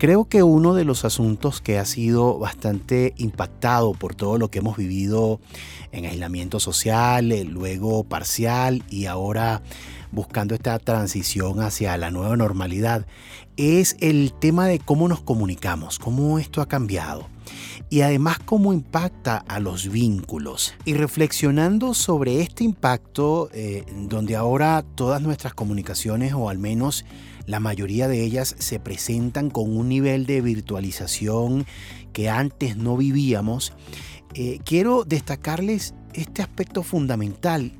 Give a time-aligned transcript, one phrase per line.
[0.00, 4.60] Creo que uno de los asuntos que ha sido bastante impactado por todo lo que
[4.60, 5.40] hemos vivido
[5.92, 9.60] en aislamiento social, eh, luego parcial y ahora
[10.10, 13.04] buscando esta transición hacia la nueva normalidad,
[13.58, 17.28] es el tema de cómo nos comunicamos, cómo esto ha cambiado
[17.90, 20.72] y además cómo impacta a los vínculos.
[20.86, 27.04] Y reflexionando sobre este impacto, eh, donde ahora todas nuestras comunicaciones, o al menos
[27.46, 31.66] la mayoría de ellas, se presentan con un nivel de virtualización
[32.12, 33.72] que antes no vivíamos,
[34.34, 37.72] eh, quiero destacarles este aspecto fundamental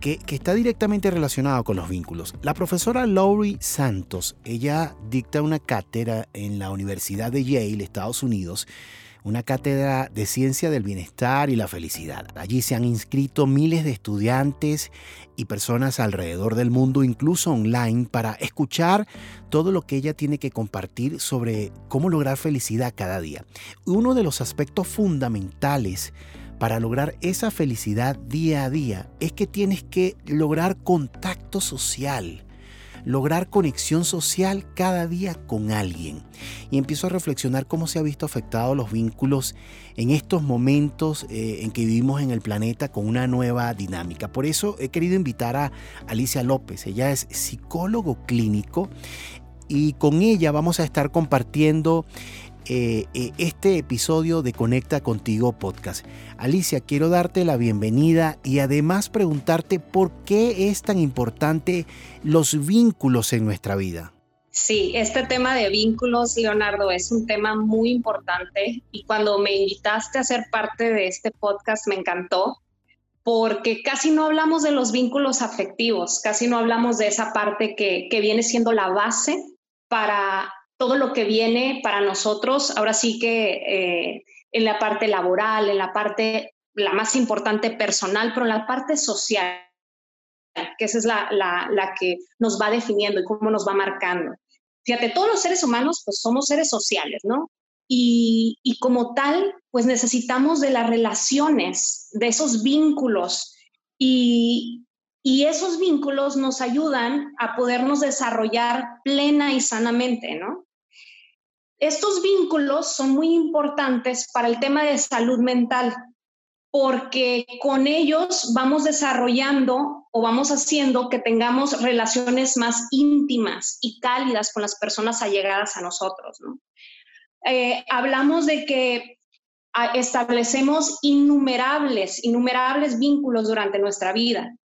[0.00, 2.34] que, que, está directamente relacionado con los vínculos.
[2.42, 8.66] La profesora Laurie Santos, ella dicta una cátedra en la Universidad de Yale, Estados Unidos,
[9.24, 12.26] una cátedra de ciencia del bienestar y la felicidad.
[12.36, 14.92] Allí se han inscrito miles de estudiantes
[15.34, 19.08] y personas alrededor del mundo, incluso online, para escuchar
[19.48, 23.46] todo lo que ella tiene que compartir sobre cómo lograr felicidad cada día.
[23.86, 26.12] Uno de los aspectos fundamentales
[26.58, 32.44] para lograr esa felicidad día a día es que tienes que lograr contacto social
[33.04, 36.22] lograr conexión social cada día con alguien.
[36.70, 39.54] Y empiezo a reflexionar cómo se ha visto afectados los vínculos
[39.96, 44.32] en estos momentos eh, en que vivimos en el planeta con una nueva dinámica.
[44.32, 45.72] Por eso he querido invitar a
[46.06, 46.86] Alicia López.
[46.86, 48.88] Ella es psicólogo clínico
[49.68, 52.04] y con ella vamos a estar compartiendo
[52.66, 56.06] eh, eh, este episodio de Conecta Contigo Podcast.
[56.38, 61.86] Alicia, quiero darte la bienvenida y además preguntarte por qué es tan importante
[62.22, 64.14] los vínculos en nuestra vida.
[64.50, 70.18] Sí, este tema de vínculos, Leonardo, es un tema muy importante y cuando me invitaste
[70.18, 72.62] a ser parte de este podcast me encantó
[73.22, 78.08] porque casi no hablamos de los vínculos afectivos, casi no hablamos de esa parte que,
[78.10, 79.36] que viene siendo la base
[79.88, 80.50] para
[80.84, 85.78] todo lo que viene para nosotros, ahora sí que eh, en la parte laboral, en
[85.78, 89.62] la parte, la más importante personal, pero en la parte social,
[90.76, 94.34] que esa es la, la, que nos va definiendo y cómo nos va marcando.
[94.84, 97.50] Fíjate, todos los seres humanos pues somos seres sociales, ¿no?
[97.88, 103.56] Y, y como tal, pues necesitamos de las relaciones, de esos vínculos.
[103.96, 104.84] Y,
[105.22, 110.63] y esos vínculos nos ayudan a podernos desarrollar plena y sanamente, ¿no?
[111.84, 115.94] Estos vínculos son muy importantes para el tema de salud mental,
[116.70, 124.50] porque con ellos vamos desarrollando o vamos haciendo que tengamos relaciones más íntimas y cálidas
[124.54, 126.40] con las personas allegadas a nosotros.
[126.40, 126.58] ¿no?
[127.44, 129.18] Eh, hablamos de que
[129.74, 134.56] ah, establecemos innumerables, innumerables vínculos durante nuestra vida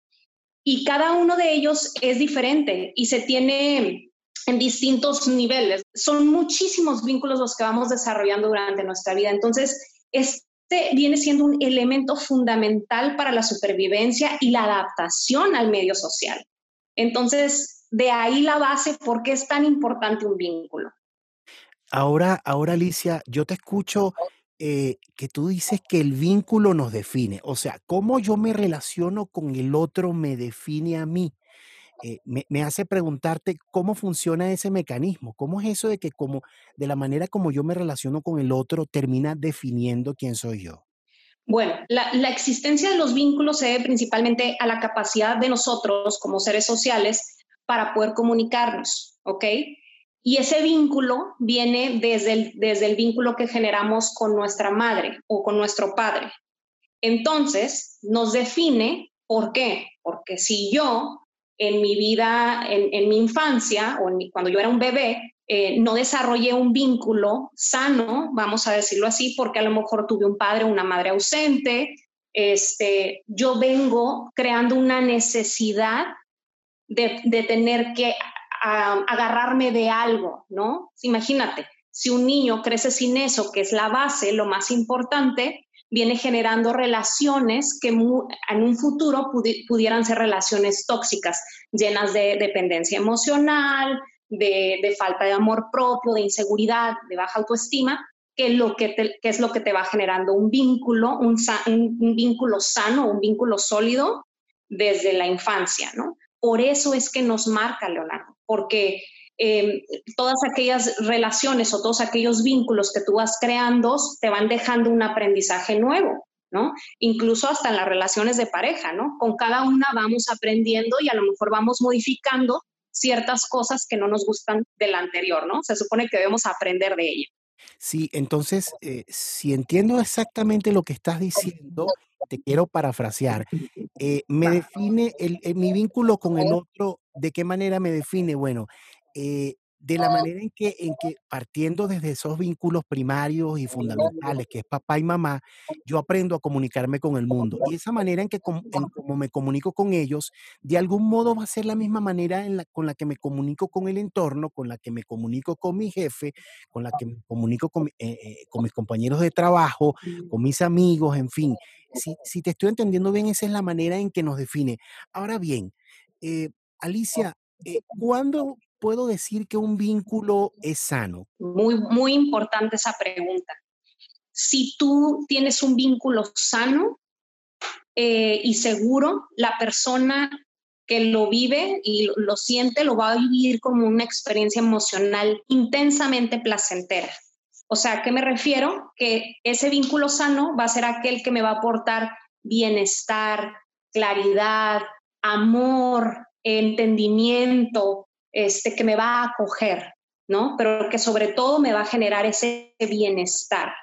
[0.64, 4.09] y cada uno de ellos es diferente y se tiene
[4.50, 5.84] en distintos niveles.
[5.94, 9.30] Son muchísimos vínculos los que vamos desarrollando durante nuestra vida.
[9.30, 15.96] Entonces, este viene siendo un elemento fundamental para la supervivencia y la adaptación al medio
[15.96, 16.44] social.
[16.96, 20.92] Entonces, de ahí la base, ¿por qué es tan importante un vínculo?
[21.92, 24.14] Ahora, ahora Alicia, yo te escucho
[24.60, 29.26] eh, que tú dices que el vínculo nos define, o sea, cómo yo me relaciono
[29.26, 31.34] con el otro me define a mí.
[32.04, 36.42] Eh, me, hace preguntarte cómo funciona ese mecanismo, cómo es eso de que como
[36.78, 40.86] de la manera como yo me relaciono con el otro termina definiendo quién soy yo.
[41.46, 46.20] Bueno, la, la existencia de los vínculos se debe principalmente a la capacidad de nosotros
[46.20, 49.46] como seres sociales para poder comunicarnos, ¿ok?
[50.24, 55.44] Y ese vínculo viene desde el, desde el vínculo que generamos con nuestra madre o
[55.44, 56.32] con nuestro padre.
[57.02, 59.88] Entonces, nos define por qué.
[60.02, 61.20] Porque si yo
[61.60, 66.54] en mi vida, en, mi infancia o cuando yo era un bebé, eh, no desarrollé
[66.54, 70.68] un vínculo sano, vamos a decirlo así, porque a lo mejor tuve un padre o
[70.68, 71.96] una madre ausente,
[72.34, 76.06] este, yo vengo creando una necesidad
[76.88, 78.16] de, de tener que
[78.62, 80.92] agarrarme de algo, ¿no?
[81.02, 86.16] Imagínate, si un niño crece sin eso, que es la base, lo más importante, viene
[86.18, 88.00] generando relaciones que en
[88.64, 89.32] un futuro
[89.68, 91.42] pudieran ser relaciones tóxicas,
[91.72, 94.00] llenas de dependencia emocional,
[94.30, 99.52] de, falta de amor propio, de inseguridad, de baja autoestima, que, lo que, es lo
[99.52, 101.36] que te va generando un vínculo, un,
[101.68, 104.26] un, vínculo sano, un vínculo sólido
[104.70, 106.18] desde la infancia, ¿no?
[106.40, 109.04] Por eso es que nos marca Leonardo, porque
[109.40, 109.82] em,
[110.16, 115.02] todas aquellas relaciones o todos aquellos vínculos que tú vas creando te van dejando un
[115.02, 116.74] aprendizaje nuevo, ¿no?
[117.00, 119.16] Incluso hasta en las relaciones de pareja, ¿no?
[119.20, 124.08] Con cada una vamos aprendiendo y a lo mejor vamos modificando ciertas cosas que no
[124.08, 125.64] nos gustan de la anterior, ¿no?
[125.64, 127.28] Se supone que debemos aprender de ella.
[127.78, 131.88] Sí, entonces, eh, si entiendo exactamente lo que estás diciendo,
[132.28, 133.46] te quiero parafrasear.
[134.00, 138.36] Eh, me define el, mi vínculo con el otro, ¿de qué manera me define?
[138.36, 138.68] Bueno,
[139.16, 144.46] eh, de la manera en que, en que partiendo desde esos vínculos primarios y fundamentales,
[144.50, 145.40] que es papá y mamá,
[145.86, 147.60] yo aprendo a comunicarme con el mundo.
[147.72, 148.62] Y esa manera en que como
[149.16, 152.66] me comunico con ellos, de algún modo va a ser la misma manera en la,
[152.66, 155.92] con la que me comunico con el entorno, con la que me comunico con mi
[155.92, 156.34] jefe,
[156.70, 159.96] con la que me comunico con, eh, eh, con mis compañeros de trabajo,
[160.30, 161.56] con mis amigos, en fin.
[161.94, 164.78] Si, si, te estoy entendiendo bien, esa es la manera en que nos define.
[165.12, 165.74] Ahora bien,
[166.22, 167.36] eh, Alicia,
[167.88, 171.28] ¿cuándo puedo decir que un vínculo es sano?
[171.38, 173.54] Muy, muy importante esa pregunta.
[174.32, 177.00] Si tú tienes un vínculo sano
[177.96, 180.30] eh, y seguro, la persona
[180.88, 186.40] que lo vive y lo siente lo va a vivir como una experiencia emocional intensamente
[186.40, 187.14] placentera.
[187.68, 188.92] O sea, ¿a qué me refiero?
[188.96, 192.12] Que ese vínculo sano va a ser aquel que me va a aportar
[192.42, 193.54] bienestar,
[193.94, 194.82] claridad,
[195.22, 199.94] amor, entendimiento, este, que me va a acoger,
[200.28, 200.56] ¿no?
[200.58, 203.74] Pero que sobre todo me va a generar ese bienestar.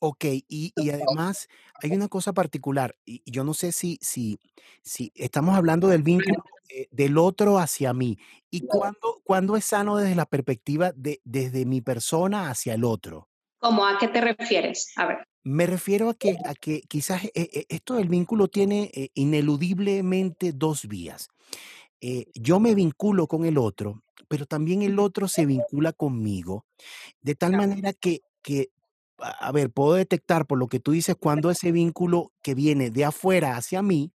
[0.00, 1.48] Ok, y, además
[1.82, 4.38] hay una cosa particular, y, yo no sé si, si,
[4.82, 8.18] si estamos hablando del vínculo eh, del otro hacia mí,
[8.50, 13.28] y cuándo, cuándo es sano desde la perspectiva de desde mi persona hacia el otro.
[13.58, 14.92] ¿Cómo a qué te refieres?
[14.96, 15.18] A ver.
[15.42, 20.86] Me refiero a que, a que quizás eh, eh, esto del vínculo tiene ineludiblemente dos
[20.86, 21.28] vías.
[22.00, 26.64] Eh, yo me vinculo con el otro, pero también el otro se vincula conmigo,
[27.20, 28.70] de tal manera que, que,
[29.18, 33.04] a ver, puedo detectar por lo que tú dices cuando ese vínculo que viene de
[33.04, 34.12] afuera hacia mí,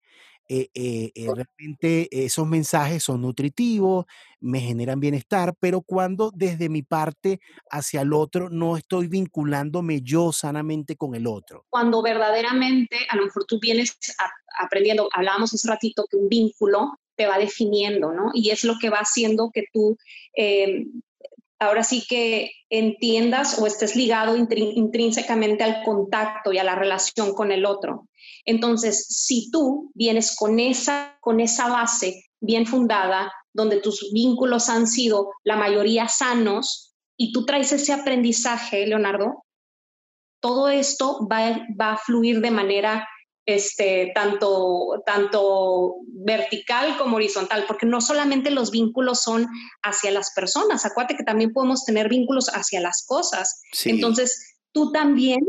[0.48, 4.04] eh, eh, realmente esos mensajes son nutritivos,
[4.40, 7.40] me generan bienestar, pero cuando desde mi parte
[7.70, 11.64] hacia el otro no estoy vinculándome yo sanamente con el otro.
[11.70, 13.96] Cuando verdaderamente, a lo mejor tú vienes
[14.60, 18.32] aprendiendo, hablábamos hace ratito que un vínculo te va definiendo, ¿no?
[18.34, 19.96] Y es lo que va haciendo que tú
[20.36, 20.86] eh,
[21.60, 27.52] ahora sí que entiendas o estés ligado intrínsecamente al contacto y a la relación con
[27.52, 28.08] el otro.
[28.44, 34.88] Entonces, si tú vienes con esa, con esa base bien fundada, donde tus vínculos han
[34.88, 39.44] sido la mayoría sanos, y tú traes ese aprendizaje, Leonardo,
[40.40, 43.06] todo esto va, va a fluir de manera
[43.46, 49.46] este, tanto, tanto vertical como horizontal, porque no solamente los vínculos son
[49.82, 53.62] hacia las personas, acuérdate que también podemos tener vínculos hacia las cosas.
[53.84, 55.40] Entonces, tú también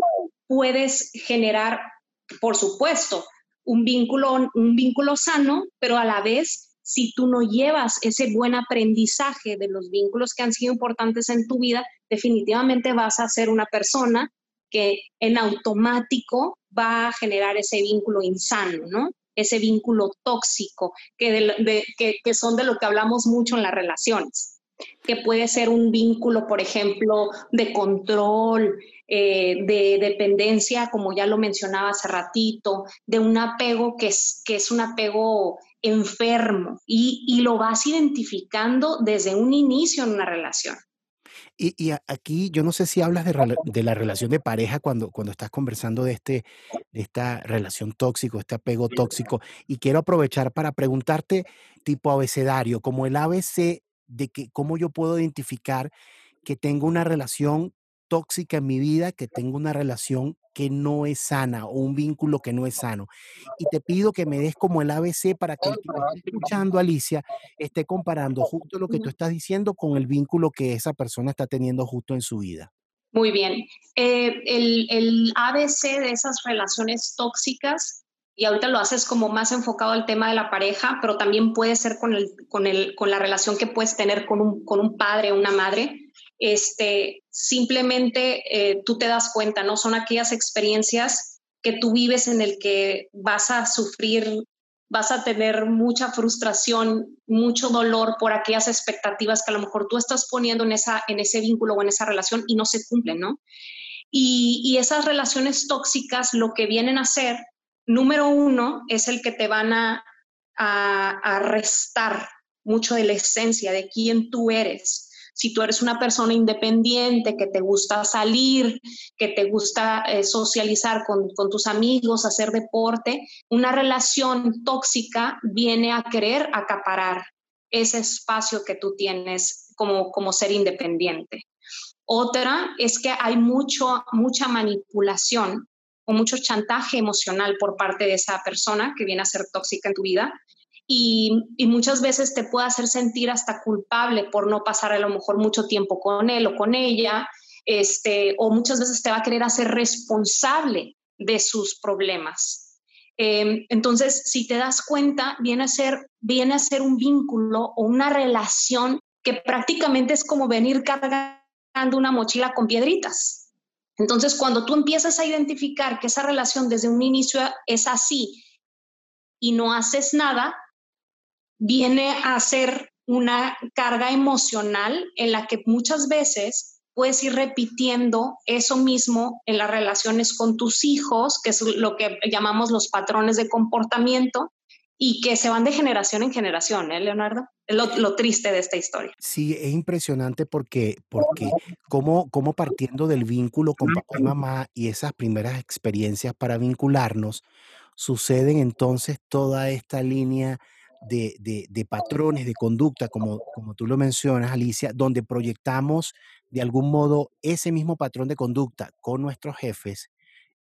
[0.48, 1.80] puedes generar,
[2.42, 3.26] por supuesto,
[3.66, 8.56] un vínculo, un vínculo sano, pero a la vez, si tú no llevas ese buen
[8.56, 13.50] aprendizaje de los vínculos que han sido importantes en tu vida, definitivamente vas a ser
[13.50, 14.32] una persona
[14.70, 19.10] que en automático va a generar ese vínculo insano, ¿no?
[19.36, 24.62] Ese vínculo tóxico, que, son de lo que hablamos mucho en las relaciones,
[25.04, 28.78] que puede ser un vínculo, por ejemplo, de control,
[29.08, 34.56] eh, de dependencia, como ya lo mencionaba hace ratito, de un apego que es, que
[34.56, 40.78] es un apego enfermo y lo vas identificando desde un inicio en una relación.
[41.58, 45.50] Y, aquí yo no sé si hablas de, la relación de pareja cuando, cuando estás
[45.50, 46.44] conversando de, este,
[46.92, 49.42] de esta relación tóxico, este apego tóxico.
[49.68, 51.46] Y quiero aprovechar para preguntarte
[51.84, 55.92] tipo abecedario, como el ABC de que cómo yo puedo identificar
[56.44, 57.74] que tengo una relación
[58.14, 62.38] tóxica en mi vida, que tengo una relación que no es sana o un vínculo
[62.42, 63.08] que no es sano.
[63.58, 66.30] Y te pido que me des como el ABC para que el que me esté
[66.30, 67.24] escuchando, Alicia,
[67.58, 71.48] esté comparando justo lo que tú estás diciendo con el vínculo que esa persona está
[71.48, 72.72] teniendo justo en su vida.
[73.14, 73.66] Muy bien.
[73.96, 78.06] Eh, el, el, ABC de esas relaciones tóxicas,
[78.36, 81.76] y ahorita lo haces como más enfocado al tema de la pareja, pero también puede
[81.76, 84.98] ser con, el, con, el, con la relación que puedes tener con un, con un
[84.98, 86.03] padre o una madre
[86.46, 89.78] este, simplemente eh, tú te das cuenta, ¿no?
[89.78, 94.44] Son aquellas experiencias que tú vives en el que vas a sufrir,
[94.90, 99.96] vas a tener mucha frustración, mucho dolor por aquellas expectativas que a lo mejor tú
[99.96, 103.22] estás poniendo en, esa, en ese vínculo o en esa relación y no se cumplen,
[103.22, 103.40] ¿no?
[104.12, 107.38] Y, esas relaciones tóxicas lo que vienen a hacer,
[107.88, 110.04] número uno, es el que te van a,
[110.58, 112.28] a restar
[112.66, 117.48] mucho de la esencia de quién tú eres si tú eres una persona independiente, que
[117.48, 118.80] te gusta salir,
[119.18, 126.04] que te gusta eh, socializar con, tus amigos, hacer deporte, una relación tóxica viene a
[126.04, 127.26] querer acaparar
[127.72, 131.44] ese espacio que tú tienes como, como ser independiente.
[132.06, 135.68] Otra es que hay mucho, mucha manipulación
[136.06, 139.96] o mucho chantaje emocional por parte de esa persona que viene a ser tóxica en
[139.96, 140.34] tu vida
[140.88, 141.32] y,
[141.68, 145.66] muchas veces te puede hacer sentir hasta culpable por no pasar a lo mejor mucho
[145.66, 147.28] tiempo con él o con ella,
[147.66, 152.80] este, o muchas veces te va a querer hacer responsable de sus problemas.
[153.18, 157.84] Em, entonces, si te das cuenta, viene a, ser, viene a ser un vínculo o
[157.84, 163.52] una relación que prácticamente es como venir cargando una mochila con piedritas.
[163.98, 168.44] Entonces, cuando tú empiezas a identificar que esa relación desde un inicio es así
[169.40, 170.56] y no haces nada,
[171.58, 178.78] viene a ser una carga emocional en la que muchas veces puedes ir repitiendo eso
[178.78, 183.50] mismo en las relaciones con tus hijos, que es lo que llamamos los patrones de
[183.50, 184.52] comportamiento,
[184.98, 187.48] y que se van de generación en generación, ¿eh, Leonardo?
[187.68, 189.12] Es lo, triste de esta historia.
[189.20, 191.50] Sí, es impresionante porque, porque
[191.90, 197.44] como, como partiendo del vínculo con papá y mamá y esas primeras experiencias para vincularnos,
[197.96, 200.60] suceden entonces toda esta línea
[201.10, 206.14] de, patrones de conducta, como, como tú lo mencionas, Alicia, donde proyectamos
[206.50, 210.12] de algún modo ese mismo patrón de conducta con nuestros jefes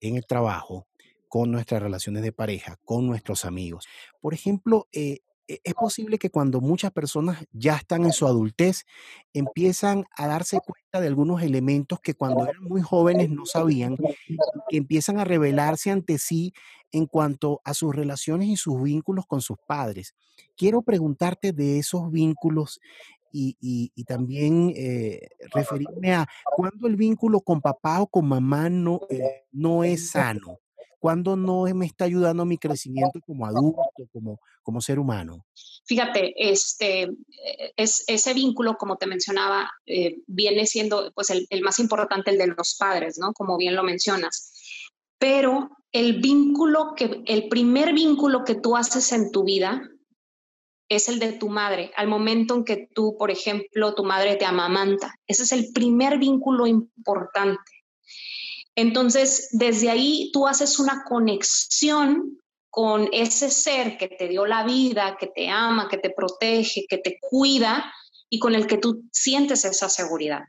[0.02, 0.88] en el trabajo,
[1.28, 3.86] con nuestras relaciones de pareja, con nuestros amigos.
[4.22, 5.20] Por ejemplo, eh,
[5.50, 8.86] e, es posible que cuando muchas personas ya están en su adultez,
[9.34, 13.98] empiezan a darse cuenta de algunos elementos que cuando eran muy jóvenes no sabían,
[14.70, 16.54] que empiezan a revelarse ante sí
[16.92, 20.14] en cuanto a sus relaciones y sus vínculos con sus padres.
[20.56, 22.80] Quiero preguntarte de esos vínculos
[23.32, 29.46] y, también eh, referirme a cuándo el vínculo con papá o con mamá no, eh,
[29.52, 30.60] no es sano,
[31.00, 35.46] cuándo no me está ayudando a mi crecimiento como adulto, como, como ser humano.
[35.86, 39.70] Fíjate, este, eh, es, ese vínculo, como te mencionaba,
[40.28, 43.34] viene siendo pues, el, el, más importante, el de los padres, ¿no?
[43.34, 44.54] Como bien lo mencionas.
[45.20, 49.82] Pero el vínculo que, el primer vínculo que tú haces en tu vida
[50.90, 54.46] es el de tu madre, al momento en que tú, por ejemplo, tu madre te
[54.46, 55.14] amamanta.
[55.28, 57.72] Ese es el primer vínculo importante.
[58.76, 62.40] Entonces, desde ahí tú haces una conexión
[62.72, 66.98] con ese ser que te dio la vida, que te ama, que te protege, que
[66.98, 67.94] te cuida
[68.30, 70.44] y con el que tú sientes esa seguridad.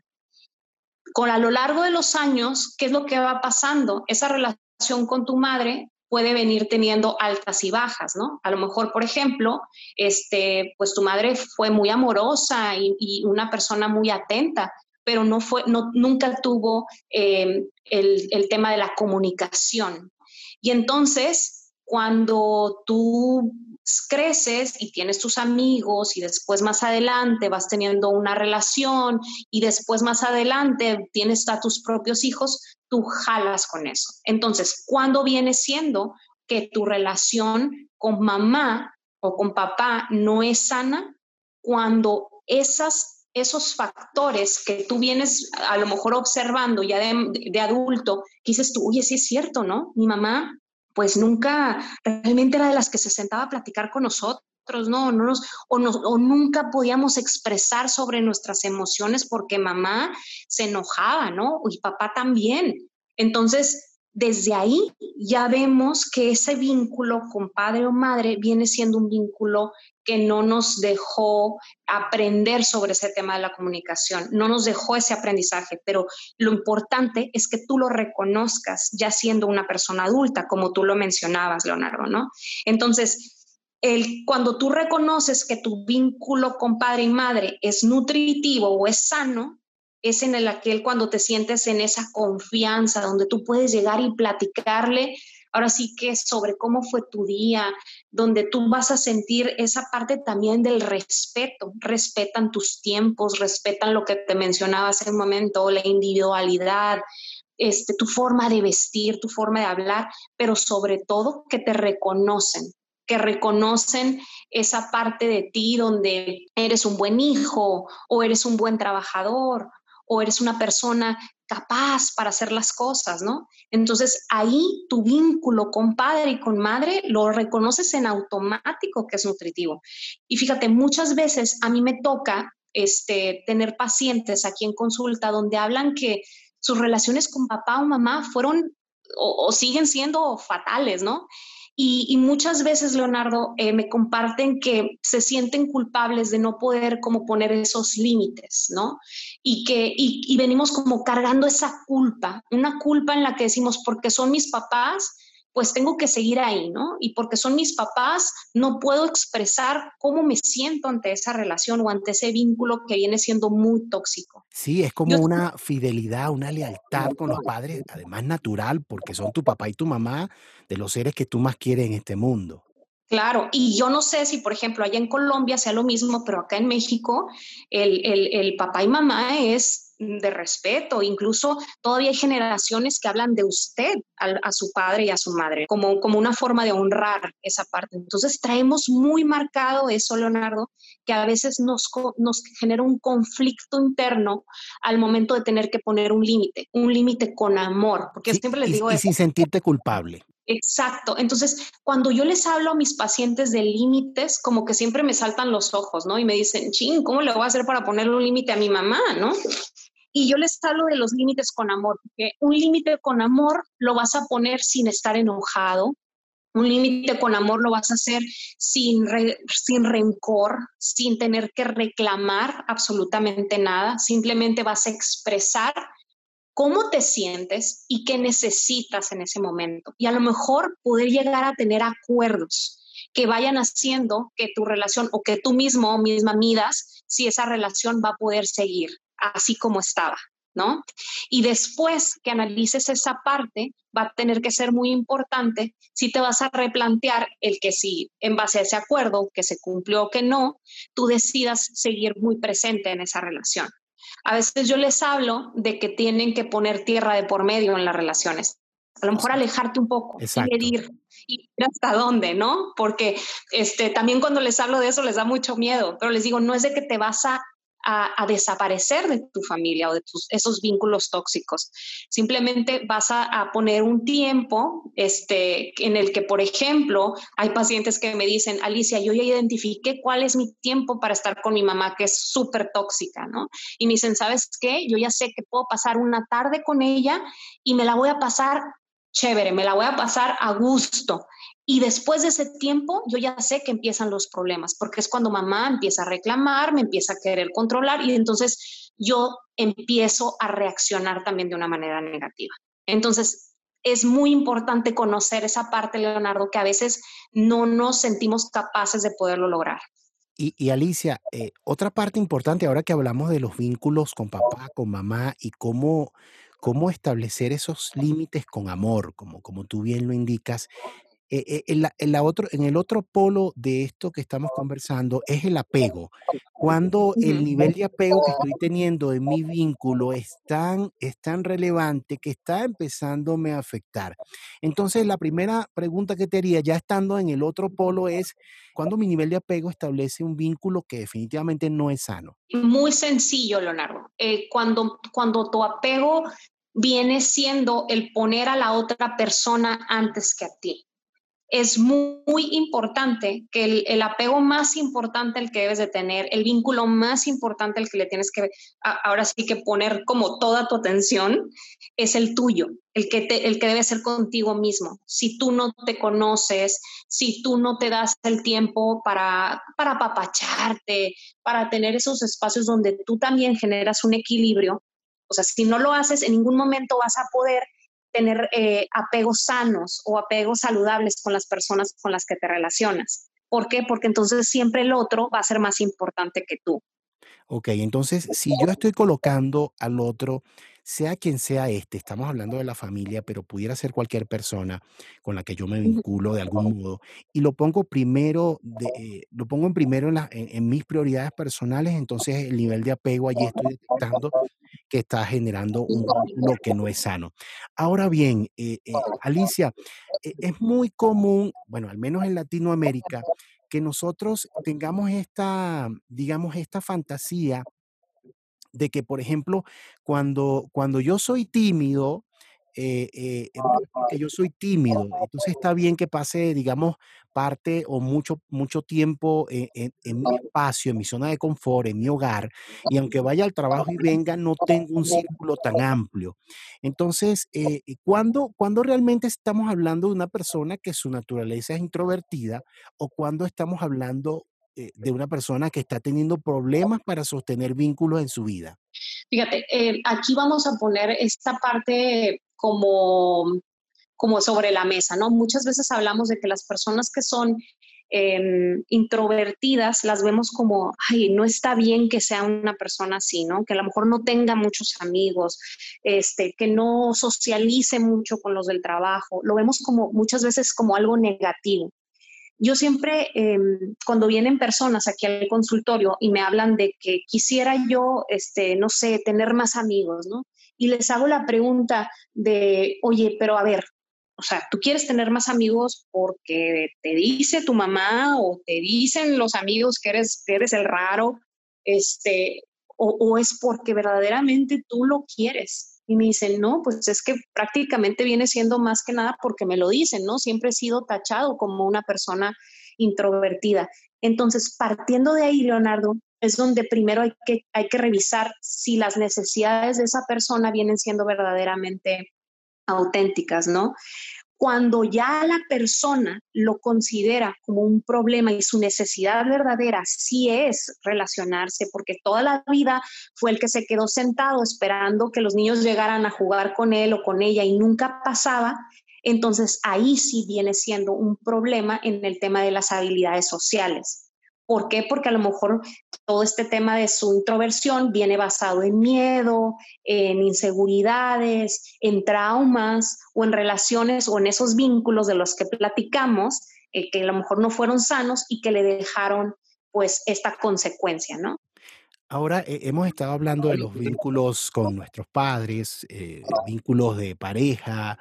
[1.12, 4.04] Con a lo largo de los años, ¿qué es lo que va pasando?
[4.06, 4.59] Esa relación
[5.06, 8.40] con tu madre puede venir teniendo altas y bajas, ¿no?
[8.42, 9.60] A lo mejor, por ejemplo,
[9.96, 14.72] este, pues tu madre fue muy amorosa y, una persona muy atenta,
[15.04, 20.10] pero no fue, no, nunca tuvo eh, el, el tema de la comunicación.
[20.60, 21.59] Y entonces,
[21.90, 23.52] cuando tú
[24.08, 29.18] creces y tienes tus amigos y después más adelante vas teniendo una relación
[29.50, 34.12] y después más adelante tienes a tus propios hijos, tú jalas con eso.
[34.22, 36.14] Entonces, ¿cuándo viene siendo
[36.46, 41.16] que tu relación con mamá o con papá no es sana?
[41.60, 48.72] Cuando esas, esos factores que tú vienes a lo mejor observando ya de, adulto, dices
[48.72, 49.90] tú, oye, sí es cierto, ¿no?
[49.96, 50.56] Mi mamá
[50.94, 54.42] pues nunca realmente era de las que se sentaba a platicar con nosotros.
[54.88, 60.12] No, no nos, o, o nunca podíamos expresar sobre nuestras emociones porque mamá
[60.46, 61.60] se enojaba, ¿no?
[61.68, 62.88] Y papá también.
[63.16, 69.08] Entonces, desde ahí ya vemos que ese vínculo con padre o madre viene siendo un
[69.08, 69.72] vínculo
[70.18, 75.80] no nos dejó aprender sobre ese tema de la comunicación, no nos dejó ese aprendizaje,
[75.84, 76.06] pero
[76.38, 80.94] lo importante es que tú lo reconozcas ya siendo una persona adulta, como tú lo
[80.94, 82.30] mencionabas, Leonardo, ¿no?
[82.64, 83.46] Entonces,
[83.80, 89.08] el, cuando tú reconoces que tu vínculo con padre y madre es nutritivo o es
[89.08, 89.58] sano,
[90.02, 94.14] es en el aquel cuando te sientes en esa confianza, donde tú puedes llegar y
[94.14, 95.16] platicarle,
[95.52, 97.72] ahora sí que sobre cómo fue tu día,
[98.10, 104.04] donde tú vas a sentir esa parte también del respeto, respetan tus tiempos, respetan lo
[104.04, 107.00] que te mencionaba hace un momento, la individualidad,
[107.58, 112.72] este, tu forma de vestir, tu forma de hablar, pero sobre todo que te reconocen,
[113.06, 118.78] que reconocen esa parte de ti donde eres un buen hijo o eres un buen
[118.78, 119.68] trabajador
[120.06, 121.18] o eres una persona
[121.50, 123.48] capaz para hacer las cosas, ¿no?
[123.72, 129.24] Entonces ahí tu vínculo con padre y con madre lo reconoces en automático que es
[129.24, 129.82] nutritivo.
[130.28, 135.56] Y fíjate, muchas veces a mí me toca este, tener pacientes aquí en consulta donde
[135.56, 136.22] hablan que
[136.60, 138.76] sus relaciones con papá o mamá fueron
[139.16, 141.26] o, siguen siendo fatales, ¿no?
[141.76, 147.24] Y, muchas veces, Leonardo, eh, me comparten que se sienten culpables de no poder como
[147.24, 148.98] poner esos límites, ¿no?
[149.42, 154.10] Y que y venimos como cargando esa culpa, una culpa en la que decimos, porque
[154.10, 155.16] son mis papás,
[155.52, 156.96] pues tengo que seguir ahí, ¿no?
[157.00, 161.90] Y porque son mis papás, no puedo expresar cómo me siento ante esa relación o
[161.90, 164.46] ante ese vínculo que viene siendo muy tóxico.
[164.50, 169.42] Sí, es como una fidelidad, una lealtad con los padres, además natural, porque son tu
[169.42, 170.30] papá y tu mamá
[170.68, 172.64] de los seres que tú más quieres en este mundo.
[173.08, 176.40] Claro, y yo no sé si, por ejemplo, allá en Colombia sea lo mismo, pero
[176.40, 177.28] acá en México
[177.68, 181.02] el, el papá y mamá es de respeto.
[181.02, 185.66] Incluso todavía hay generaciones que hablan de usted a, su padre y a su madre,
[185.68, 187.96] como, como una forma de honrar esa parte.
[187.96, 190.70] Entonces traemos muy marcado eso, Leonardo,
[191.04, 194.44] que a veces nos, nos genera un conflicto interno
[194.82, 198.72] al momento de tener que poner un límite, un límite con amor, porque siempre les
[198.72, 198.90] digo...
[198.90, 200.24] Y, y sin sentirte culpable.
[200.46, 201.16] Exacto.
[201.16, 205.52] Entonces, cuando yo les hablo a mis pacientes de límites, como que siempre me saltan
[205.52, 206.18] los ojos, ¿no?
[206.18, 208.68] Y me dicen, ching, ¿cómo le voy a hacer para ponerle un límite a mi
[208.68, 209.32] mamá, ¿no?
[210.12, 213.94] Y yo les hablo de los límites con amor, porque un límite con amor lo
[213.94, 215.94] vas a poner sin estar enojado,
[216.52, 218.22] un límite con amor lo vas a hacer
[218.58, 219.06] sin,
[219.46, 225.74] sin rencor, sin tener que reclamar absolutamente nada, simplemente vas a expresar
[226.52, 229.94] cómo te sientes y qué necesitas en ese momento.
[229.96, 232.80] Y a lo mejor poder llegar a tener acuerdos
[233.12, 237.46] que vayan haciendo que tu relación o que tú mismo o misma midas si esa
[237.46, 238.90] relación va a poder seguir
[239.20, 240.18] así como estaba,
[240.54, 240.82] ¿no?
[241.28, 246.20] Y después que analices esa parte, va a tener que ser muy importante si te
[246.20, 250.10] vas a replantear el que si en base a ese acuerdo que se cumplió o
[250.10, 250.60] que no,
[250.94, 253.68] tú decidas seguir muy presente en esa relación.
[254.24, 257.84] A veces yo les hablo de que tienen que poner tierra de por medio en
[257.84, 258.58] las relaciones.
[259.00, 260.90] A lo mejor alejarte un poco y ir,
[261.58, 262.72] hasta dónde, ¿no?
[262.76, 263.18] Porque
[263.52, 266.54] este, también cuando les hablo de eso les da mucho miedo, pero les digo, no
[266.54, 267.42] es de que te vas a
[267.84, 271.70] a, desaparecer de tu familia o de tus, esos vínculos tóxicos.
[272.08, 278.14] Simplemente vas a, poner un tiempo este, en el que, por ejemplo, hay pacientes que
[278.14, 281.94] me dicen, Alicia, yo ya identifiqué cuál es mi tiempo para estar con mi mamá,
[281.96, 283.48] que es súper tóxica, ¿no?
[283.78, 284.86] Y me dicen, ¿sabes qué?
[284.88, 287.22] Yo ya sé que puedo pasar una tarde con ella
[287.64, 288.62] y me la voy a pasar
[289.12, 291.26] chévere, me la voy a pasar a gusto.
[291.72, 295.30] Y después de ese tiempo, yo ya sé que empiezan los problemas, porque es cuando
[295.30, 301.22] mamá empieza a reclamar, me empieza a querer controlar y entonces yo empiezo a reaccionar
[301.22, 302.52] también de una manera negativa.
[302.86, 303.54] Entonces,
[303.84, 309.12] es muy importante conocer esa parte, Leonardo, que a veces no nos sentimos capaces de
[309.16, 309.78] poderlo lograr.
[310.36, 314.90] Y, Alicia, eh, otra parte importante ahora que hablamos de los vínculos con papá, con
[314.90, 316.14] mamá y cómo,
[316.58, 320.68] cómo establecer esos límites con amor, como, como tú bien lo indicas,
[321.32, 325.22] eh, eh, en, en, la otro, en el otro polo de esto que estamos conversando
[325.28, 326.10] es el apego.
[326.52, 331.44] Cuando el nivel de apego que estoy teniendo en mi vínculo es tan, es tan
[331.44, 334.16] relevante que está empezándome a afectar.
[334.60, 338.34] Entonces, la primera pregunta que te haría, ya estando en el otro polo, es
[338.74, 342.36] cuando mi nivel de apego establece un vínculo que definitivamente no es sano.
[342.52, 344.10] Muy sencillo, Leonardo.
[344.18, 346.24] Eh, cuando, cuando tu apego
[346.74, 350.86] viene siendo el poner a la otra persona antes que a ti
[351.50, 352.20] es muy,
[352.52, 357.80] importante que el, apego más importante el que debes de tener, el vínculo más importante
[357.80, 358.48] el que le tienes que,
[358.80, 361.50] ahora sí que poner como toda tu atención,
[361.96, 365.00] es el tuyo, el que, el que debe ser contigo mismo.
[365.06, 371.14] Si tú no te conoces, si tú no te das el tiempo para, para apapacharte,
[371.42, 374.82] para tener esos espacios donde tú también generas un equilibrio,
[375.28, 377.62] o sea, si no lo haces, en ningún momento vas a poder
[378.12, 383.30] tener eh, apegos sanos o apegos saludables con las personas con las que te relacionas.
[383.48, 383.82] ¿Por qué?
[383.86, 386.82] Porque entonces siempre el otro va a ser más importante que tú.
[387.46, 390.44] Ok, entonces si yo estoy colocando al otro
[390.82, 394.82] sea quien sea este, estamos hablando de la familia, pero pudiera ser cualquier persona
[395.22, 397.00] con la que yo me vinculo de algún modo,
[397.32, 401.94] y lo pongo primero, de, eh, lo pongo en primero en, en, mis prioridades personales,
[401.94, 404.30] entonces el nivel de apego allí estoy detectando
[404.90, 407.32] que está generando un vínculo que no es sano.
[407.76, 409.72] Ahora bien, eh, eh, Alicia,
[410.22, 413.22] es muy común, bueno, al menos en Latinoamérica,
[413.70, 417.62] que nosotros tengamos esta, digamos, esta fantasía
[418.72, 419.64] de que, por ejemplo,
[420.02, 422.24] cuando, cuando yo soy tímido,
[422.74, 423.50] eh, eh,
[424.18, 426.96] yo soy tímido, entonces está bien que pase, digamos,
[427.32, 432.08] parte o mucho, mucho tiempo en, mi espacio, en mi zona de confort, en mi
[432.08, 432.50] hogar,
[432.88, 436.36] y aunque vaya al trabajo y venga, no tengo un círculo tan amplio.
[436.82, 438.52] Entonces, eh, eh, ¿cuándo,
[438.82, 442.62] realmente estamos hablando de una persona que su naturaleza es introvertida
[442.96, 448.20] o cuando estamos hablando eh, de una persona que está teniendo problemas para sostener vínculos
[448.20, 448.76] en su vida?
[449.28, 449.64] Fíjate,
[450.04, 453.60] aquí vamos a poner esta parte como,
[454.16, 455.30] como sobre la mesa, ¿no?
[455.30, 457.56] Muchas veces hablamos de que las personas que son
[458.12, 463.64] eh, introvertidas las vemos como, ay, no está bien que sea una persona así, ¿no?
[463.64, 465.58] Que a lo mejor no tenga muchos amigos,
[466.02, 469.40] este, que no socialice mucho con los del trabajo.
[469.44, 471.90] Lo vemos como muchas veces como algo negativo.
[472.58, 473.58] Yo siempre, eh,
[474.04, 478.90] cuando vienen personas aquí al consultorio y me hablan de que quisiera yo, este, no
[478.90, 480.42] sé, tener más amigos, ¿no?
[480.80, 483.84] Y les hago la pregunta de, oye, pero a ver,
[484.34, 489.38] o sea, tú quieres tener más amigos porque te dice tu mamá o te dicen
[489.38, 491.38] los amigos que eres, que eres el raro,
[491.84, 492.62] este,
[492.96, 496.00] o, o es porque verdaderamente tú lo quieres.
[496.06, 499.76] Y me dicen, no, pues es que prácticamente viene siendo más que nada porque me
[499.76, 500.38] lo dicen, ¿no?
[500.38, 502.56] Siempre he sido tachado como una persona
[502.96, 503.90] introvertida.
[504.22, 509.16] Entonces, partiendo de ahí, Leonardo, es donde primero hay que, hay que revisar si las
[509.16, 512.30] necesidades de esa persona vienen siendo verdaderamente
[512.86, 513.94] auténticas, ¿no?
[514.56, 520.98] Cuando ya la persona lo considera como un problema y su necesidad verdadera sí es
[521.02, 523.00] relacionarse, porque toda la vida
[523.34, 527.14] fue el que se quedó sentado esperando que los niños llegaran a jugar con él
[527.14, 528.76] o con ella y nunca pasaba,
[529.22, 534.30] entonces ahí sí viene siendo un problema en el tema de las habilidades sociales.
[534.66, 535.04] ¿Por qué?
[535.08, 535.80] Porque a lo mejor
[536.24, 543.42] todo este tema de su introversión viene basado en miedo, en inseguridades, en traumas o
[543.42, 547.60] en relaciones o en esos vínculos de los que platicamos, eh, que a lo mejor
[547.60, 549.54] no fueron sanos y que le dejaron
[549.90, 551.56] pues esta consecuencia, ¿no?
[552.28, 558.20] Ahora eh, hemos estado hablando de los vínculos con nuestros padres, eh, vínculos de pareja,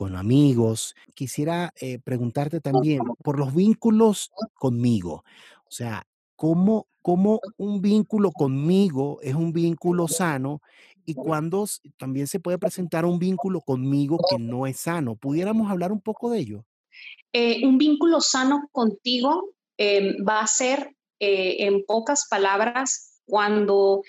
[0.00, 0.94] con amigos.
[1.14, 5.24] Quisiera eh, preguntarte también por los vínculos conmigo.
[5.66, 10.62] O sea, ¿cómo, cómo un vínculo conmigo es un vínculo sano
[11.04, 15.16] y cuándo s- también se puede presentar un vínculo conmigo que no es sano?
[15.16, 16.64] ¿Pudiéramos hablar un poco de ello?
[17.34, 24.00] Eh, un vínculo sano contigo eh, va a ser, eh, en pocas palabras, cuando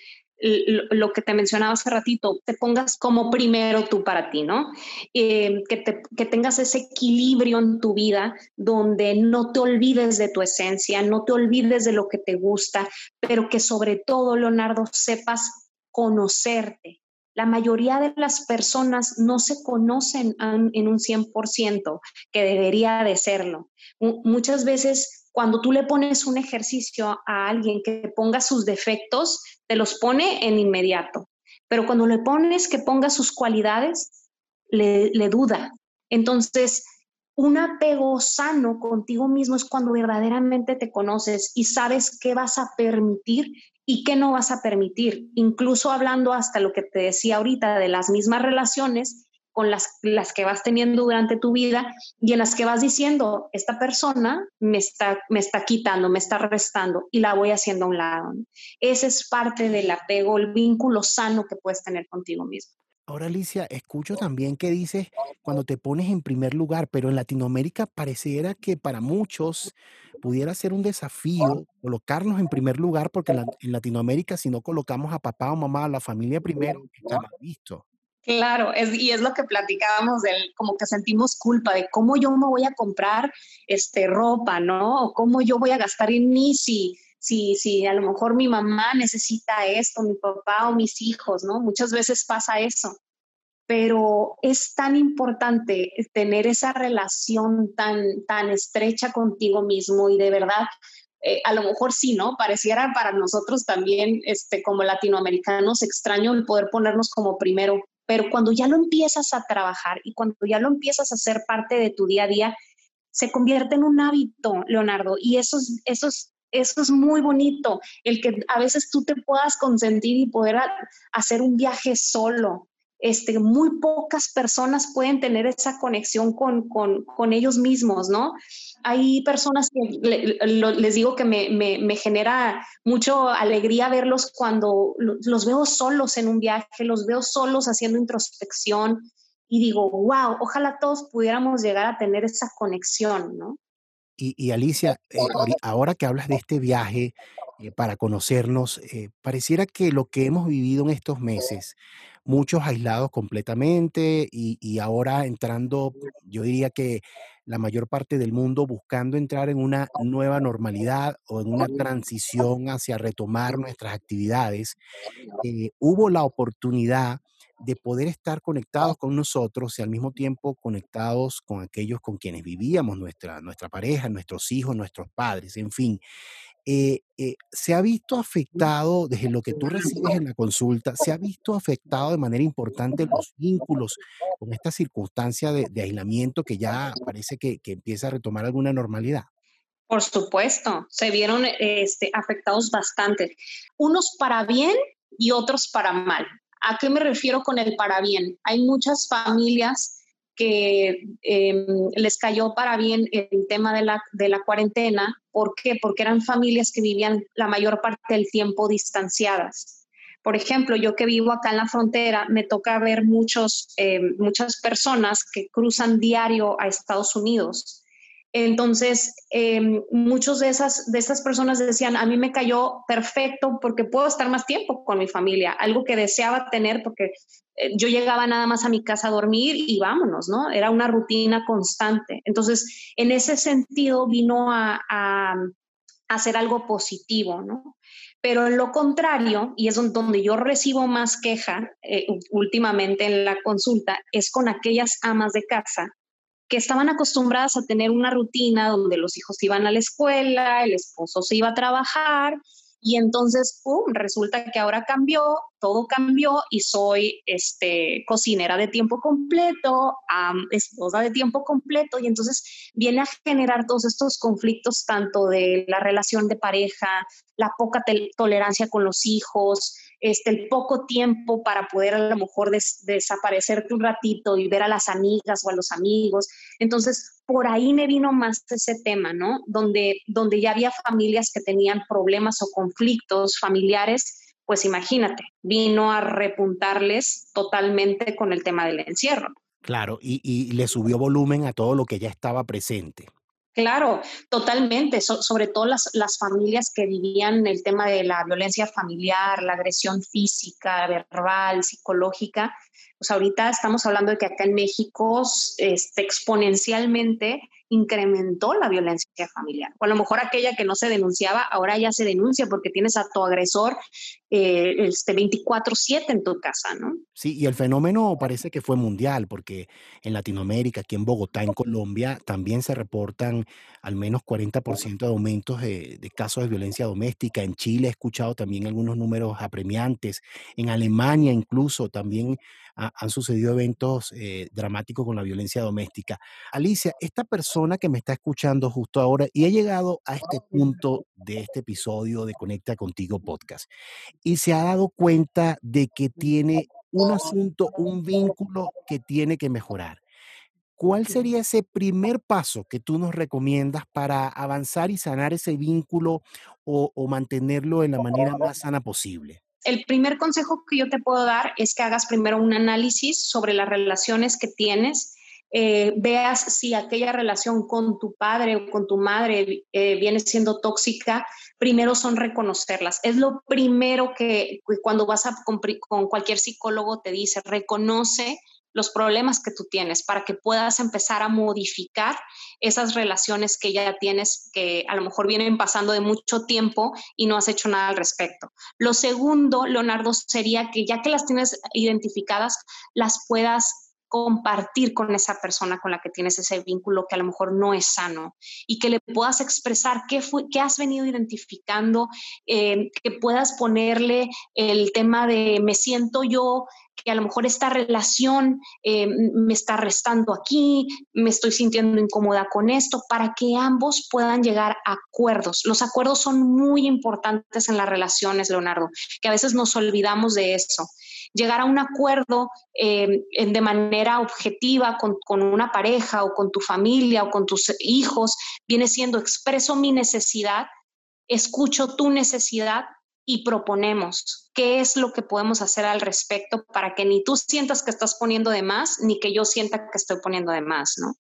[0.41, 4.71] lo que te mencionaba hace ratito, te pongas como primero tú para ti, ¿no?
[5.13, 5.83] Eh, que,
[6.17, 11.23] que, tengas ese equilibrio en tu vida donde no te olvides de tu esencia, no
[11.23, 12.87] te olvides de lo que te gusta,
[13.19, 17.00] pero que sobre todo, Leonardo, sepas conocerte,
[17.33, 21.99] la mayoría de las personas no se conocen en un 100%,
[22.31, 23.69] que debería de serlo.
[23.99, 29.75] Muchas veces cuando tú le pones un ejercicio a alguien que ponga sus defectos, te
[29.75, 31.29] los pone en inmediato.
[31.67, 34.29] Pero cuando le pones que ponga sus cualidades,
[34.69, 35.71] le, le duda.
[36.09, 36.83] Entonces,
[37.35, 42.71] un apego sano contigo mismo es cuando verdaderamente te conoces y sabes qué vas a
[42.75, 43.53] permitir
[43.85, 45.29] y qué no vas a permitir.
[45.35, 50.33] Incluso hablando hasta lo que te decía ahorita de las mismas relaciones con las, las
[50.33, 54.77] que vas teniendo durante tu vida y en las que vas diciendo, esta persona me
[54.77, 58.33] está, me está quitando, me está restando y la voy haciendo a un lado.
[58.79, 62.80] Ese es parte del apego, el vínculo sano que puedes tener contigo mismo.
[63.07, 65.09] Ahora, Alicia, escucho también que dices
[65.41, 69.73] cuando te pones en primer lugar, pero en Latinoamérica pareciera que para muchos
[70.21, 74.61] pudiera ser un desafío colocarnos en primer lugar, porque en, la- en Latinoamérica si no
[74.61, 77.85] colocamos a papá o mamá, a la familia primero, está mal visto.
[78.23, 82.29] Claro, es, y es lo que platicábamos del, como que sentimos culpa de cómo yo
[82.37, 83.33] me voy a comprar
[83.65, 85.05] este ropa, ¿no?
[85.05, 86.53] O cómo yo voy a gastar en mí
[87.21, 91.59] si, si, a lo mejor mi mamá necesita esto, mi papá o mis hijos, ¿no?
[91.59, 92.97] Muchas veces pasa eso.
[93.67, 100.65] Pero es tan importante tener esa relación tan, tan estrecha contigo mismo y de verdad
[101.23, 102.35] eh, a lo mejor sí, ¿no?
[102.37, 108.51] Pareciera para nosotros también, este, como latinoamericanos, extraño el poder ponernos como primero, pero cuando
[108.51, 112.07] ya lo empiezas a trabajar y cuando ya lo empiezas a hacer parte de tu
[112.07, 112.57] día a día,
[113.11, 117.79] se convierte en un hábito, Leonardo, y eso es, eso es, eso es muy bonito,
[118.03, 120.57] el que a veces tú te puedas consentir y poder
[121.11, 122.67] hacer un viaje solo,
[123.01, 128.33] este, muy pocas personas pueden tener esa conexión con, con, con ellos mismos, ¿no?
[128.83, 135.45] Hay personas que les digo que me, me, me, genera mucho alegría verlos cuando los
[135.47, 138.99] veo solos en un viaje, los veo solos haciendo introspección
[139.49, 143.57] y digo, wow, ojalá todos pudiéramos llegar a tener esa conexión, ¿no?
[144.23, 145.17] Y, Alicia, eh,
[145.63, 147.15] ahora que hablas de este viaje
[147.57, 151.75] eh, para conocernos, eh, pareciera que lo que hemos vivido en estos meses,
[152.23, 157.01] muchos aislados completamente y, y ahora entrando, yo diría que
[157.45, 162.69] la mayor parte del mundo buscando entrar en una nueva normalidad o en una transición
[162.69, 164.75] hacia retomar nuestras actividades,
[165.79, 167.21] hubo la oportunidad
[167.65, 172.43] de poder estar conectados con nosotros y al mismo tiempo conectados con aquellos con quienes
[172.43, 175.99] vivíamos, nuestra, nuestra pareja, nuestros hijos, nuestros padres, en fin.
[176.63, 181.11] Eh, eh, se ha visto afectado, desde lo que tú recibes en la consulta, se
[181.11, 183.97] ha visto afectado de manera importante los vínculos
[184.39, 189.23] con esta circunstancia de, aislamiento que ya parece que, que, empieza a retomar alguna normalidad.
[189.87, 193.35] Por supuesto, se vieron este, afectados bastante,
[193.77, 194.75] unos para bien
[195.17, 196.25] y otros para mal.
[196.61, 198.37] ¿A qué me refiero con el para bien?
[198.43, 199.99] Hay muchas familias
[200.35, 205.15] que em, les cayó para bien el tema de la, de la cuarentena.
[205.31, 205.77] ¿Por qué?
[205.81, 209.87] Porque eran familias que vivían la mayor parte del tiempo distanciadas.
[210.23, 214.61] Por ejemplo, yo que vivo acá en la frontera, me toca ver muchos, em, muchas
[214.61, 217.80] personas que cruzan diario a Estados Unidos
[218.33, 219.59] entonces, eh,
[219.91, 224.29] muchos de esas, de esas personas decían, a mí me cayó perfecto porque puedo estar
[224.29, 227.11] más tiempo con mi familia, algo que deseaba tener porque
[227.57, 230.49] eh, yo llegaba nada más a mi casa a dormir y vámonos, ¿no?
[230.49, 232.21] Era una rutina constante.
[232.23, 234.79] Entonces, en ese sentido vino a,
[236.07, 237.77] hacer algo positivo, ¿no?
[238.19, 243.37] Pero en lo contrario, y es donde yo recibo más queja eh, últimamente en la
[243.41, 245.87] consulta, es con aquellas amas de casa
[246.51, 250.73] que estaban acostumbradas a tener una rutina donde los hijos iban a la escuela, el
[250.73, 252.35] esposo se iba a trabajar
[252.81, 255.21] y entonces, ¡pum!, resulta que ahora cambió,
[255.59, 259.93] todo cambió y soy este, cocinera de tiempo completo,
[260.49, 265.79] esposa de tiempo completo y entonces viene a generar todos estos conflictos tanto de la
[265.79, 267.07] relación de pareja,
[267.41, 267.83] la poca
[268.15, 273.81] tolerancia con los hijos, este, el poco tiempo para poder a lo mejor desaparecerte un
[273.81, 276.27] ratito y ver a las amigas o a los amigos.
[276.59, 279.39] Entonces, por ahí me vino más ese tema, ¿no?
[279.47, 286.01] Donde, donde ya había familias que tenían problemas o conflictos familiares, pues imagínate, vino a
[286.01, 289.33] repuntarles totalmente con el tema del encierro.
[289.61, 293.05] Claro, y le subió volumen a todo lo que ya estaba presente.
[293.53, 299.43] Claro, totalmente, sobre todo las, las, familias que vivían el tema de la violencia familiar,
[299.43, 302.55] la agresión física, verbal, psicológica.
[302.97, 305.23] Pues ahorita estamos hablando de que acá en México
[305.57, 307.41] este, exponencialmente
[307.71, 309.73] incrementó la violencia familiar.
[309.79, 312.97] O a lo mejor aquella que no se denunciaba, ahora ya se denuncia porque tienes
[312.97, 313.77] a tu agresor
[314.29, 316.97] eh, este 24/7 en tu casa, ¿no?
[317.13, 319.69] Sí, y el fenómeno parece que fue mundial, porque
[320.03, 323.45] en Latinoamérica, aquí en Bogotá, en Colombia, también se reportan
[323.81, 327.41] al menos 40% de aumentos de, de, casos de violencia doméstica.
[327.41, 330.21] En Chile he escuchado también algunos números apremiantes.
[330.57, 332.37] En Alemania incluso también
[332.75, 336.19] han sucedido eventos eh, dramáticos con la violencia doméstica.
[336.51, 341.05] Alicia, esta persona que me está escuchando justo ahora y ha llegado a este punto
[341.15, 343.69] de este episodio de Conecta Contigo Podcast
[344.23, 349.49] y se ha dado cuenta de que tiene un asunto, un vínculo que tiene que
[349.49, 349.99] mejorar.
[350.75, 356.23] ¿Cuál sería ese primer paso que tú nos recomiendas para avanzar y sanar ese vínculo
[356.63, 359.43] o, o mantenerlo en la manera más sana posible?
[359.63, 363.53] El primer consejo que yo te puedo dar es que hagas primero un análisis sobre
[363.53, 365.15] las relaciones que tienes.
[365.53, 370.59] Eh, veas si aquella relación con tu padre o con tu madre eh, viene siendo
[370.59, 372.99] tóxica, primero son reconocerlas.
[373.03, 378.39] Es lo primero que cuando vas a con, con cualquier psicólogo te dice, reconoce
[378.73, 382.17] los problemas que tú tienes para que puedas empezar a modificar
[382.59, 387.25] esas relaciones que ya tienes que a lo mejor vienen pasando de mucho tiempo y
[387.25, 388.51] no has hecho nada al respecto.
[388.77, 392.57] Lo segundo, Leonardo, sería que ya que las tienes identificadas,
[392.93, 397.23] las puedas compartir con esa persona con la que tienes ese vínculo que a lo
[397.23, 398.35] mejor no es sano
[398.67, 402.09] y que le puedas expresar qué, fue, qué has venido identificando,
[402.45, 406.65] eh, que puedas ponerle el tema de me siento yo
[407.03, 412.47] que a lo mejor esta relación eh, me está restando aquí, me estoy sintiendo incómoda
[412.51, 415.61] con esto, para que ambos puedan llegar a acuerdos.
[415.63, 418.89] Los acuerdos son muy importantes en las relaciones, Leonardo,
[419.21, 420.85] que a veces nos olvidamos de eso.
[421.33, 426.59] Llegar a un acuerdo eh, de manera objetiva con, con una pareja o con tu
[426.59, 428.35] familia o con tus hijos,
[428.67, 430.67] viene siendo expreso mi necesidad,
[431.27, 432.85] escucho tu necesidad
[433.25, 437.83] y proponemos qué es lo que podemos hacer al respecto para que ni tú sientas
[437.83, 441.13] que estás poniendo de más, ni que yo sienta que estoy poniendo de más, ¿no?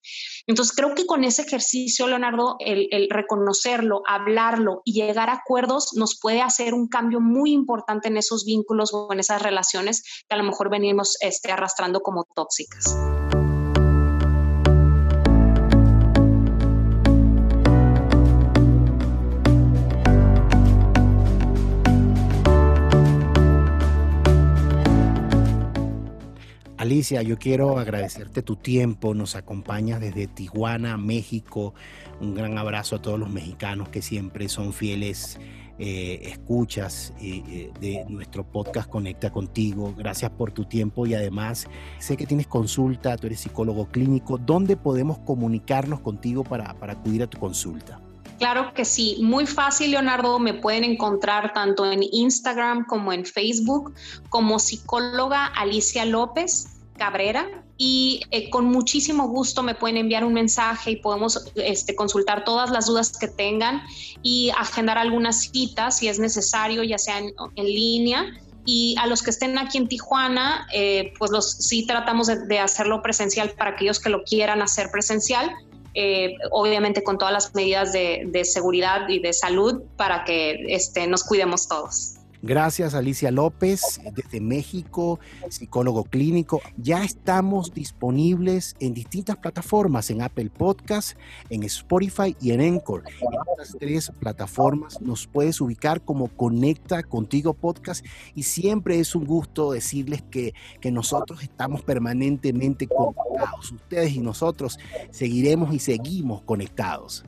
[0.47, 6.19] Entonces creo que con ese ejercicio, Leonardo, el, reconocerlo, hablarlo y llegar a acuerdos nos
[6.19, 10.37] puede hacer un cambio muy importante en esos vínculos o en esas relaciones que a
[10.37, 12.95] lo mejor venimos este, arrastrando como tóxicas.
[26.91, 31.73] Alicia, yo quiero agradecerte tu tiempo, nos acompañas desde Tijuana, México.
[32.19, 35.39] Un gran abrazo a todos los mexicanos que siempre son fieles
[35.79, 39.95] eh, escuchas eh, eh, de nuestro podcast Conecta contigo.
[39.97, 41.65] Gracias por tu tiempo y además
[41.97, 44.37] sé que tienes consulta, tú eres psicólogo clínico.
[44.37, 48.01] ¿Dónde podemos comunicarnos contigo para, para acudir a tu consulta?
[48.41, 50.39] Claro que sí, muy fácil, Leonardo.
[50.39, 53.93] Me pueden encontrar tanto en Instagram como en Facebook
[54.29, 56.70] como psicóloga Alicia López.
[57.01, 62.43] Cabrera y eh, con muchísimo gusto me pueden enviar un mensaje y podemos este, consultar
[62.43, 63.81] todas las dudas que tengan
[64.21, 68.27] y agendar algunas citas si es necesario, ya sea en, línea.
[68.67, 73.01] Y a los que estén aquí en Tijuana, eh, pues los, sí tratamos de, hacerlo
[73.01, 75.49] presencial para aquellos que lo quieran hacer presencial,
[75.95, 81.23] eh, obviamente con todas las medidas de, seguridad y de salud para que este, nos
[81.23, 82.20] cuidemos todos.
[82.43, 86.59] Gracias Alicia López desde México, psicólogo clínico.
[86.75, 91.17] Ya estamos disponibles en distintas plataformas, en Apple Podcast,
[91.51, 93.03] en Spotify y en Encore.
[93.21, 99.25] En estas tres plataformas nos puedes ubicar como Conecta Contigo Podcast y siempre es un
[99.25, 103.71] gusto decirles que, que nosotros estamos permanentemente conectados.
[103.71, 104.79] Ustedes y nosotros
[105.11, 107.23] seguiremos y seguimos conectados.